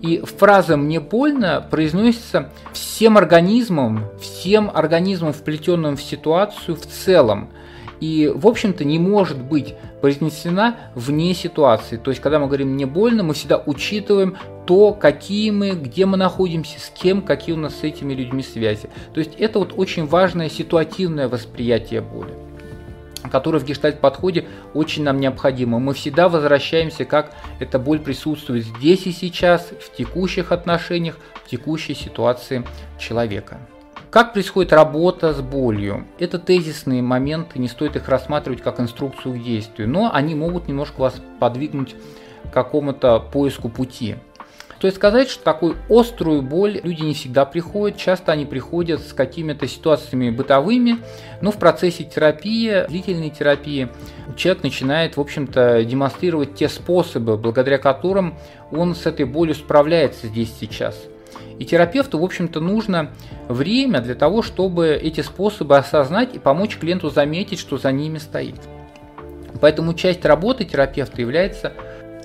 [0.00, 7.50] И фраза «мне больно» произносится всем организмом, всем организмом, вплетенным в ситуацию в целом.
[8.00, 11.96] И, в общем-то, не может быть произнесена вне ситуации.
[11.96, 16.16] То есть, когда мы говорим «мне больно», мы всегда учитываем то, какие мы, где мы
[16.16, 18.90] находимся, с кем, какие у нас с этими людьми связи.
[19.14, 22.34] То есть, это вот очень важное ситуативное восприятие боли
[23.30, 25.78] которое в гештальт-подходе очень нам необходимо.
[25.78, 31.94] Мы всегда возвращаемся, как эта боль присутствует здесь и сейчас, в текущих отношениях, в текущей
[31.94, 32.64] ситуации
[32.98, 33.58] человека.
[34.10, 36.06] Как происходит работа с болью?
[36.18, 41.00] Это тезисные моменты, не стоит их рассматривать как инструкцию к действию, но они могут немножко
[41.00, 41.94] вас подвигнуть
[42.50, 44.16] к какому-то поиску пути.
[44.80, 49.12] То есть сказать, что такую острую боль люди не всегда приходят, часто они приходят с
[49.12, 50.98] какими-то ситуациями бытовыми,
[51.40, 53.88] но в процессе терапии, длительной терапии,
[54.36, 58.38] человек начинает, в общем-то, демонстрировать те способы, благодаря которым
[58.70, 60.96] он с этой болью справляется здесь сейчас–
[61.58, 63.10] и терапевту, в общем-то, нужно
[63.48, 68.60] время для того, чтобы эти способы осознать и помочь клиенту заметить, что за ними стоит.
[69.60, 71.72] Поэтому часть работы терапевта является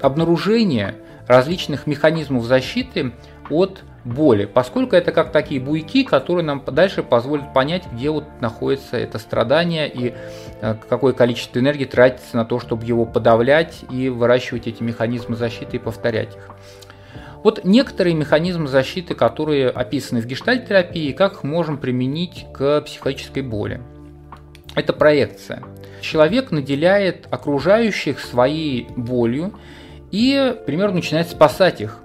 [0.01, 0.95] обнаружение
[1.27, 3.13] различных механизмов защиты
[3.49, 8.97] от боли, поскольку это как такие буйки, которые нам дальше позволят понять, где вот находится
[8.97, 10.13] это страдание и
[10.61, 15.77] э, какое количество энергии тратится на то, чтобы его подавлять и выращивать эти механизмы защиты
[15.77, 16.49] и повторять их.
[17.43, 23.81] Вот некоторые механизмы защиты, которые описаны в гештальт-терапии, как их можем применить к психологической боли.
[24.75, 25.61] Это проекция.
[26.01, 29.53] Человек наделяет окружающих своей болью
[30.11, 31.99] и, примерно, начинает спасать их.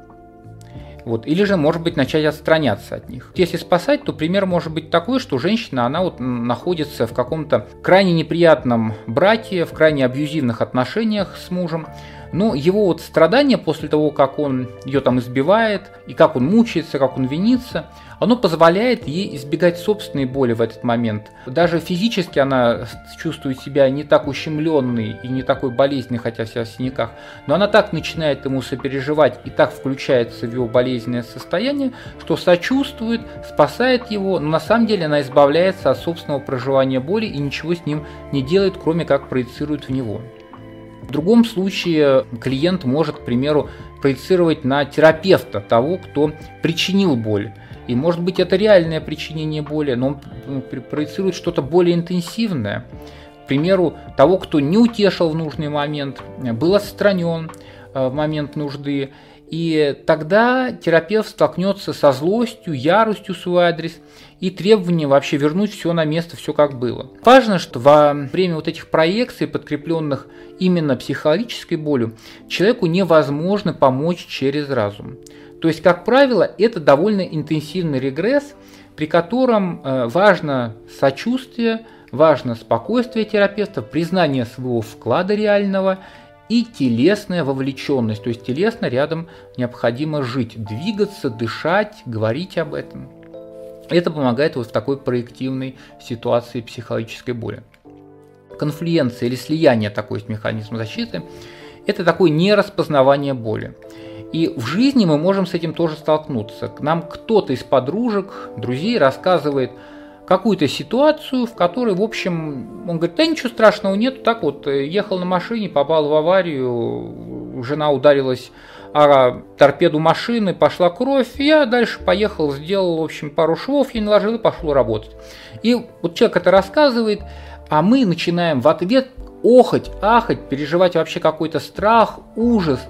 [1.04, 1.26] Вот.
[1.26, 3.32] Или же, может быть, начать отстраняться от них.
[3.34, 8.12] Если спасать, то пример может быть такой, что женщина, она вот находится в каком-то крайне
[8.12, 11.86] неприятном браке, в крайне абьюзивных отношениях с мужем,
[12.32, 16.98] но его вот страдание после того, как он ее там избивает, и как он мучается,
[16.98, 17.86] как он винится,
[18.18, 21.30] оно позволяет ей избегать собственной боли в этот момент.
[21.46, 22.86] Даже физически она
[23.20, 27.10] чувствует себя не так ущемленной и не такой болезненной, хотя вся в синяках,
[27.46, 33.20] но она так начинает ему сопереживать и так включается в его болезненное состояние, что сочувствует,
[33.48, 37.86] спасает его, но на самом деле она избавляется от собственного проживания боли и ничего с
[37.86, 40.20] ним не делает, кроме как проецирует в него.
[41.08, 43.70] В другом случае клиент может, к примеру,
[44.02, 47.52] проецировать на терапевта того, кто причинил боль.
[47.86, 52.84] И может быть это реальное причинение боли, но он проецирует что-то более интенсивное.
[53.44, 57.50] К примеру, того, кто не утешил в нужный момент, был отстранен
[57.94, 59.08] э, в момент нужды.
[59.50, 63.98] И тогда терапевт столкнется со злостью, яростью в свой адрес
[64.40, 67.10] и требованием вообще вернуть все на место, все как было.
[67.24, 70.26] Важно, что во время вот этих проекций, подкрепленных
[70.58, 72.14] именно психологической болью,
[72.48, 75.16] человеку невозможно помочь через разум.
[75.60, 78.54] То есть, как правило, это довольно интенсивный регресс,
[78.96, 85.98] при котором э, важно сочувствие, важно спокойствие терапевта, признание своего вклада реального
[86.48, 88.22] и телесная вовлеченность.
[88.22, 93.08] То есть телесно рядом необходимо жить, двигаться, дышать, говорить об этом.
[93.90, 97.62] Это помогает вот в такой проективной ситуации психологической боли.
[98.58, 101.22] Конфлюенция или слияние такой механизм защиты–
[101.86, 103.74] это такое нераспознавание боли.
[104.32, 106.68] И в жизни мы можем с этим тоже столкнуться.
[106.68, 109.70] К нам кто-то из подружек, друзей рассказывает
[110.26, 114.86] какую-то ситуацию, в которой, в общем, он говорит, да ничего страшного нет, так вот, э,
[114.86, 118.52] ехал на машине, попал в аварию, жена ударилась
[118.92, 124.34] о торпеду машины, пошла кровь, я дальше поехал, сделал, в общем, пару швов, я наложил
[124.34, 125.16] и пошел работать.
[125.62, 127.22] И вот человек это рассказывает,
[127.68, 129.08] а мы начинаем в ответ
[129.42, 132.80] охать, ахать, переживать вообще какой-то страх, ужас.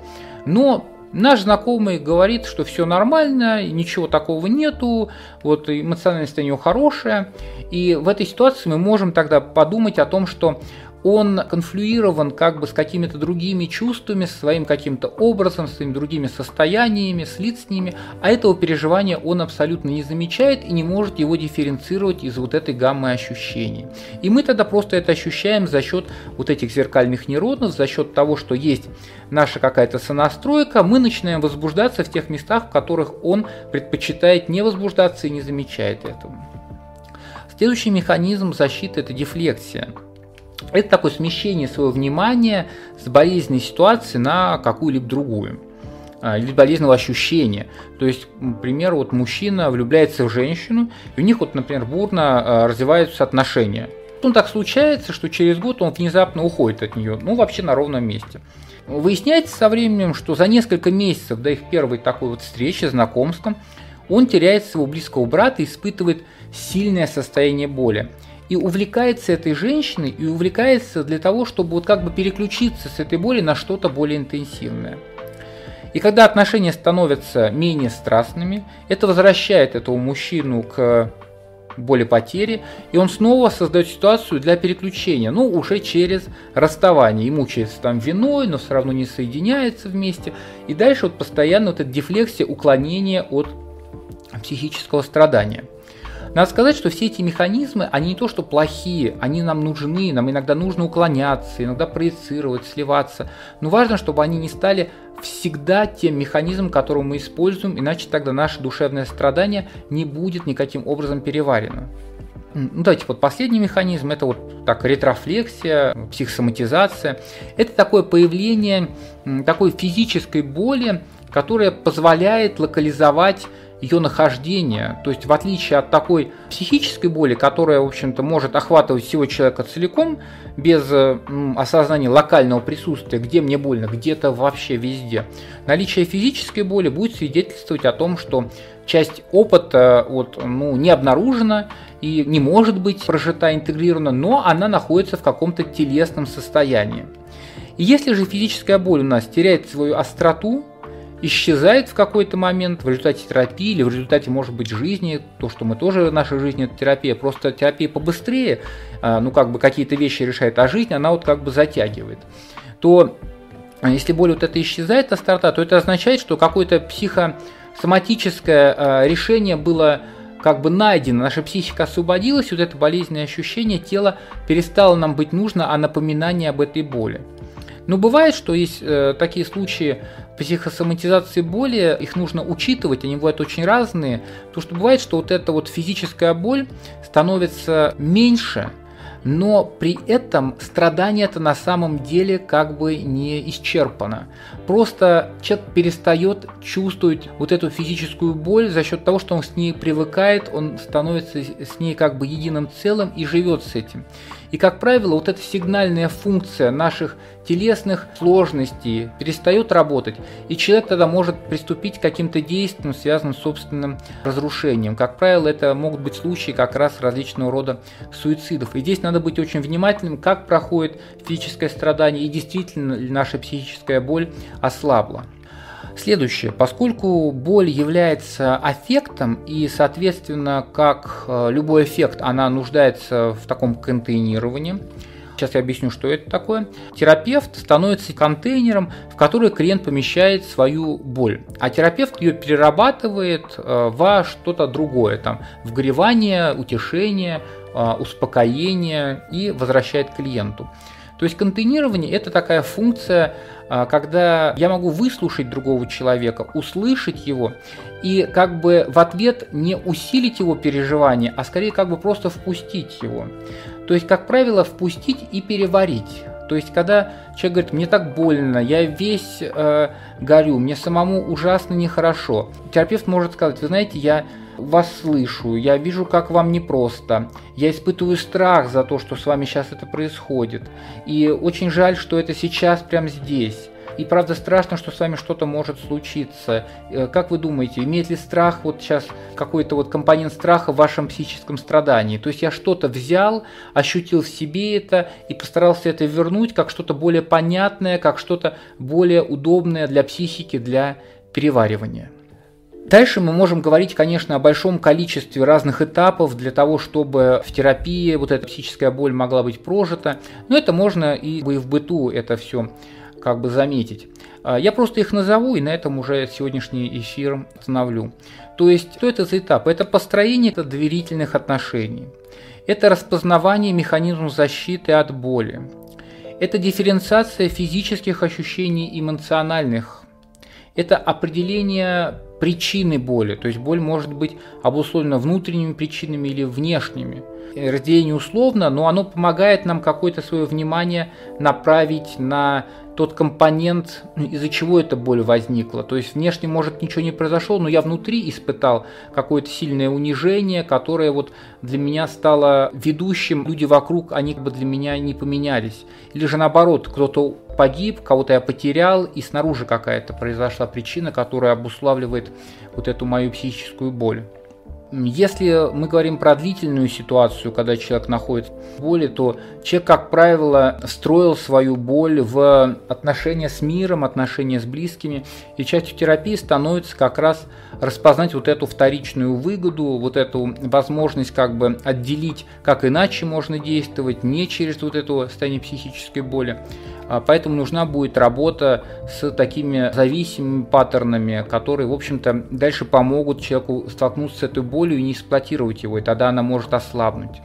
[0.46, 5.08] Но Наш знакомый говорит, что все нормально, ничего такого нету,
[5.42, 7.32] вот эмоциональное состояние хорошее.
[7.70, 10.60] И в этой ситуации мы можем тогда подумать о том, что
[11.02, 16.26] он конфлюирован как бы с какими-то другими чувствами, с своим каким-то образом, с своими другими
[16.26, 21.36] состояниями, слит с ними, а этого переживания он абсолютно не замечает и не может его
[21.36, 23.86] дифференцировать из вот этой гаммы ощущений.
[24.22, 26.06] И мы тогда просто это ощущаем за счет
[26.36, 28.88] вот этих зеркальных нейронов, за счет того, что есть
[29.30, 35.26] наша какая-то сонастройка, мы начинаем возбуждаться в тех местах, в которых он предпочитает не возбуждаться
[35.26, 36.34] и не замечает этого.
[37.56, 39.88] Следующий механизм защиты– это дефлексия–
[40.72, 42.66] это такое смещение своего внимания
[42.98, 45.60] с болезненной ситуации на какую-либо другую
[46.20, 47.68] а, или болезненного ощущения.
[47.98, 52.68] То есть, например, вот мужчина влюбляется в женщину, и у них вот, например, бурно а,
[52.68, 53.88] развиваются отношения.
[54.16, 58.04] Потом так случается, что через год он внезапно уходит от нее, ну вообще на ровном
[58.04, 58.40] месте.
[58.88, 63.54] Выясняется со временем, что за несколько месяцев до их первой такой вот встречи, знакомства,
[64.08, 68.10] он теряет своего близкого брата и испытывает сильное состояние боли
[68.48, 73.18] и увлекается этой женщиной, и увлекается для того, чтобы вот как бы переключиться с этой
[73.18, 74.98] боли на что-то более интенсивное.
[75.94, 81.12] И когда отношения становятся менее страстными, это возвращает этого мужчину к
[81.76, 87.28] боли потери, и он снова создает ситуацию для переключения, ну, уже через расставание.
[87.28, 90.32] И мучается там виной, но все равно не соединяется вместе.
[90.66, 93.48] И дальше вот постоянно вот эта дефлексия, уклонение от
[94.42, 95.64] психического страдания–
[96.38, 100.30] надо сказать, что все эти механизмы, они не то что плохие, они нам нужны, нам
[100.30, 103.28] иногда нужно уклоняться, иногда проецировать, сливаться.
[103.60, 104.88] Но важно, чтобы они не стали
[105.20, 111.22] всегда тем механизмом, который мы используем, иначе тогда наше душевное страдание не будет никаким образом
[111.22, 111.88] переварено.
[112.54, 117.18] Ну, давайте вот последний механизм, это вот так ретрофлексия, психосоматизация.
[117.56, 118.90] Это такое появление
[119.44, 123.48] такой физической боли, которая позволяет локализовать
[123.80, 125.00] ее нахождение.
[125.04, 129.62] То есть в отличие от такой психической боли, которая, в общем-то, может охватывать всего человека
[129.62, 130.18] целиком,
[130.56, 131.18] без э,
[131.56, 135.24] осознания локального присутствия, где мне больно, где-то вообще везде,
[135.66, 138.50] наличие физической боли будет свидетельствовать о том, что
[138.86, 141.68] часть опыта вот, ну, не обнаружена
[142.00, 147.06] и не может быть прожита, интегрирована, но она находится в каком-то телесном состоянии.
[147.76, 150.64] И если же физическая боль у нас теряет свою остроту,
[151.22, 155.64] исчезает в какой-то момент в результате терапии или в результате, может быть, жизни, то, что
[155.64, 158.60] мы тоже, наша жизнь это терапия, просто терапия побыстрее,
[159.02, 162.18] а, ну, как бы какие-то вещи решает, а жизнь, она вот как бы затягивает,
[162.80, 163.18] то
[163.80, 169.06] а, если боль вот это исчезает от старта, то это означает, что какое-то психосоматическое а,
[169.06, 170.02] решение было
[170.42, 175.72] как бы найдено, наша психика освободилась, вот это болезненное ощущение, тело перестало нам быть нужно,
[175.72, 177.20] а напоминание об этой боли.
[177.88, 180.02] Но бывает, что есть э, такие случаи
[180.38, 185.52] психосоматизации боли, их нужно учитывать, они бывают очень разные, потому что бывает, что вот эта
[185.52, 186.66] вот физическая боль
[187.04, 188.70] становится меньше,
[189.24, 194.28] но при этом страдание это на самом деле как бы не исчерпано.
[194.66, 199.74] Просто человек перестает чувствовать вот эту физическую боль за счет того, что он с ней
[199.74, 204.04] привыкает, он становится с ней как бы единым целым и живет с этим.
[204.50, 210.16] И, как правило, вот эта сигнальная функция наших телесных сложностей перестает работать,
[210.48, 214.96] и человек тогда может приступить к каким-то действиям, связанным с собственным разрушением.
[214.96, 217.80] Как правило, это могут быть случаи как раз различного рода
[218.12, 218.74] суицидов.
[218.76, 224.00] И здесь надо быть очень внимательным, как проходит физическое страдание, и действительно ли наша психическая
[224.00, 224.30] боль
[224.60, 225.24] ослабла.
[225.98, 226.52] Следующее.
[226.52, 234.78] Поскольку боль является аффектом и, соответственно, как э, любой эффект, она нуждается в таком контейнировании,
[235.38, 236.66] Сейчас я объясню, что это такое.
[236.96, 241.44] Терапевт становится контейнером, в который клиент помещает свою боль.
[241.60, 245.16] А терапевт ее перерабатывает э, во что-то другое.
[245.16, 247.40] Там, вгревание, утешение,
[247.72, 250.68] э, успокоение и возвращает клиенту.
[251.18, 253.34] То есть контейнирование– это такая функция,
[253.68, 257.54] э, когда я могу выслушать другого человека, услышать его
[258.02, 263.02] и как бы в ответ не усилить его переживания, а скорее как бы просто впустить
[263.02, 263.26] его.
[263.88, 266.24] То есть, как правило, впустить и переварить.
[266.48, 269.90] То есть, когда человек говорит, мне так больно, я весь э,
[270.20, 274.24] горю, мне самому ужасно нехорошо, терапевт может сказать, вы знаете, я
[274.56, 279.44] вас слышу, я вижу, как вам непросто, я испытываю страх за то, что с вами
[279.44, 280.62] сейчас это происходит,
[281.06, 283.70] и очень жаль, что это сейчас прямо здесь.
[283.98, 286.64] И правда страшно, что с вами что-то может случиться.
[286.90, 291.08] Э, как вы думаете, имеет ли страх вот сейчас какой-то вот компонент страха в вашем
[291.08, 292.16] психическом страдании?
[292.16, 293.42] То есть я что-то взял,
[293.74, 299.22] ощутил в себе это и постарался это вернуть как что-то более понятное, как что-то более
[299.22, 300.98] удобное для психики, для
[301.34, 302.12] переваривания.
[302.86, 308.14] Дальше мы можем говорить, конечно, о большом количестве разных этапов для того, чтобы в терапии
[308.14, 310.20] вот эта психическая боль могла быть прожита.
[310.48, 312.70] Но это можно и в быту это все
[313.22, 314.08] как бы заметить.
[314.42, 318.12] А, я просто их назову и на этом уже сегодняшний эфир остановлю.
[318.56, 319.66] То есть, что это за этап?
[319.68, 322.08] Это построение доверительных отношений.
[322.66, 325.62] Это распознавание механизмов защиты от боли.
[326.40, 330.02] Это дифференциация физических ощущений и эмоциональных.
[330.76, 333.34] Это определение причины боли.
[333.34, 337.22] То есть боль может быть обусловлена внутренними причинами или внешними.
[337.56, 341.10] Разделение условно, но оно помогает нам какое-то свое внимание
[341.40, 342.66] направить на
[342.98, 345.84] тот компонент, ну, из-за чего эта боль возникла.
[345.84, 351.12] То есть внешне, может, ничего не произошло, но я внутри испытал какое-то сильное унижение, которое
[351.12, 351.30] вот
[351.62, 353.46] для меня стало ведущим.
[353.46, 355.84] Люди вокруг, они как бы для меня не поменялись.
[356.12, 362.32] Или же наоборот, кто-то погиб, кого-то я потерял, и снаружи какая-то произошла причина, которая обуславливает
[362.74, 364.24] вот эту мою психическую боль.
[364.90, 370.80] Если мы говорим про длительную ситуацию, когда человек находится в боли, то человек, как правило,
[370.84, 375.26] строил свою боль в отношения с миром, отношения с близкими,
[375.58, 377.46] и частью терапии становится как раз
[377.82, 384.24] распознать вот эту вторичную выгоду, вот эту возможность как бы отделить, как иначе можно действовать,
[384.24, 386.60] не через вот это состояние психической боли,
[387.08, 393.86] а Поэтому нужна будет работа с такими зависимыми паттернами, которые, в общем-то, дальше помогут человеку
[393.88, 397.40] столкнуться с этой болью и не эксплуатировать его, и тогда она может ослабнуть.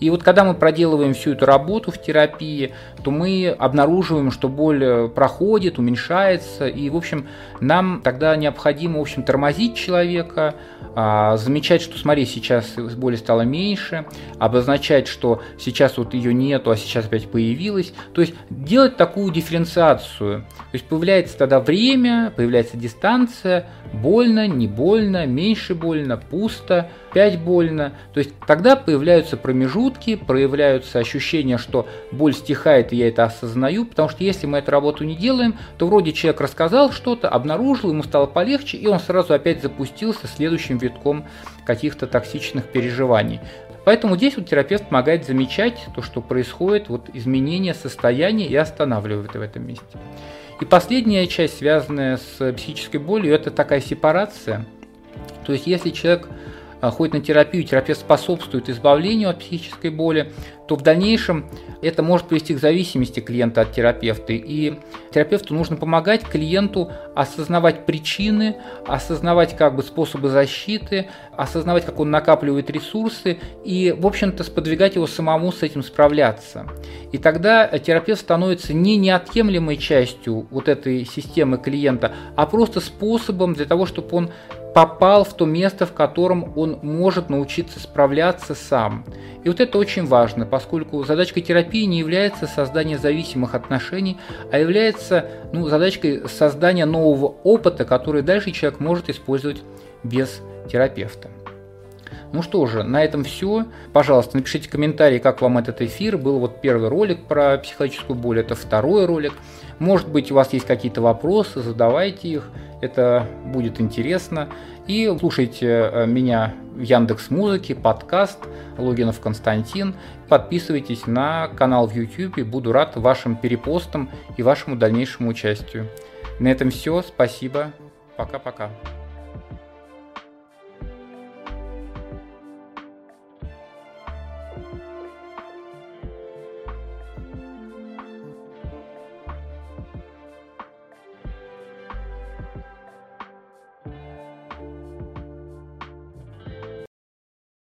[0.00, 4.84] И вот когда мы проделываем всю эту работу в терапии, то мы обнаруживаем, что боль
[4.84, 7.28] э, проходит, уменьшается, и, в общем,
[7.60, 10.54] нам тогда необходимо, в общем, тормозить человека,
[10.94, 14.06] а, замечать, что, смотри, сейчас боли стало меньше,
[14.38, 17.92] обозначать, что сейчас вот ее нету, а сейчас опять появилась.
[18.14, 20.40] То есть делать такую дифференциацию.
[20.40, 27.92] То есть появляется тогда время, появляется дистанция, больно, не больно, меньше больно, пусто, опять больно.
[28.12, 34.08] То есть тогда появляются промежутки, проявляются ощущения, что боль стихает, и я это осознаю, потому
[34.08, 38.26] что если мы эту работу не делаем, то вроде человек рассказал что-то, обнаружил, ему стало
[38.26, 41.24] полегче, и он сразу опять запустился следующим витком
[41.64, 43.40] каких-то токсичных переживаний.
[43.84, 49.40] Поэтому здесь вот терапевт помогает замечать то, что происходит, вот изменение состояния и останавливает в
[49.40, 49.84] этом месте.
[50.60, 54.64] И последняя часть, связанная с психической болью, это такая сепарация.
[55.46, 56.28] То есть если человек
[56.82, 60.32] ходит на терапию, терапевт способствует избавлению от психической боли,
[60.66, 61.48] то в дальнейшем
[61.80, 64.32] это может привести к зависимости клиента от терапевта.
[64.32, 64.74] И
[65.12, 68.56] терапевту нужно помогать клиенту осознавать причины,
[68.86, 75.06] осознавать как бы способы защиты, осознавать, как он накапливает ресурсы и, в общем-то, сподвигать его
[75.06, 76.66] самому с этим справляться.
[77.12, 83.66] И тогда терапевт становится не неотъемлемой частью вот этой системы клиента, а просто способом для
[83.66, 84.30] того, чтобы он
[84.76, 89.06] попал в то место, в котором он может научиться справляться сам.
[89.42, 94.18] И вот это очень важно, поскольку задачкой терапии не является создание зависимых отношений,
[94.52, 99.62] а является ну, задачкой создания нового опыта, который дальше человек может использовать
[100.02, 101.30] без терапевта.
[102.34, 103.64] Ну что же, на этом все.
[103.94, 106.18] Пожалуйста, напишите комментарии, как вам этот эфир.
[106.18, 109.32] Был вот первый ролик про психологическую боль, это второй ролик.
[109.78, 112.50] Может быть, у вас есть какие-то вопросы, задавайте их
[112.80, 114.48] это будет интересно.
[114.86, 118.38] И слушайте э, меня в Яндекс Музыке, подкаст
[118.78, 119.94] Логинов Константин.
[120.28, 122.40] Подписывайтесь на канал в YouTube.
[122.40, 125.88] Буду рад вашим перепостам и вашему дальнейшему участию.
[126.38, 127.02] На этом все.
[127.02, 127.72] Спасибо.
[128.16, 128.70] Пока-пока.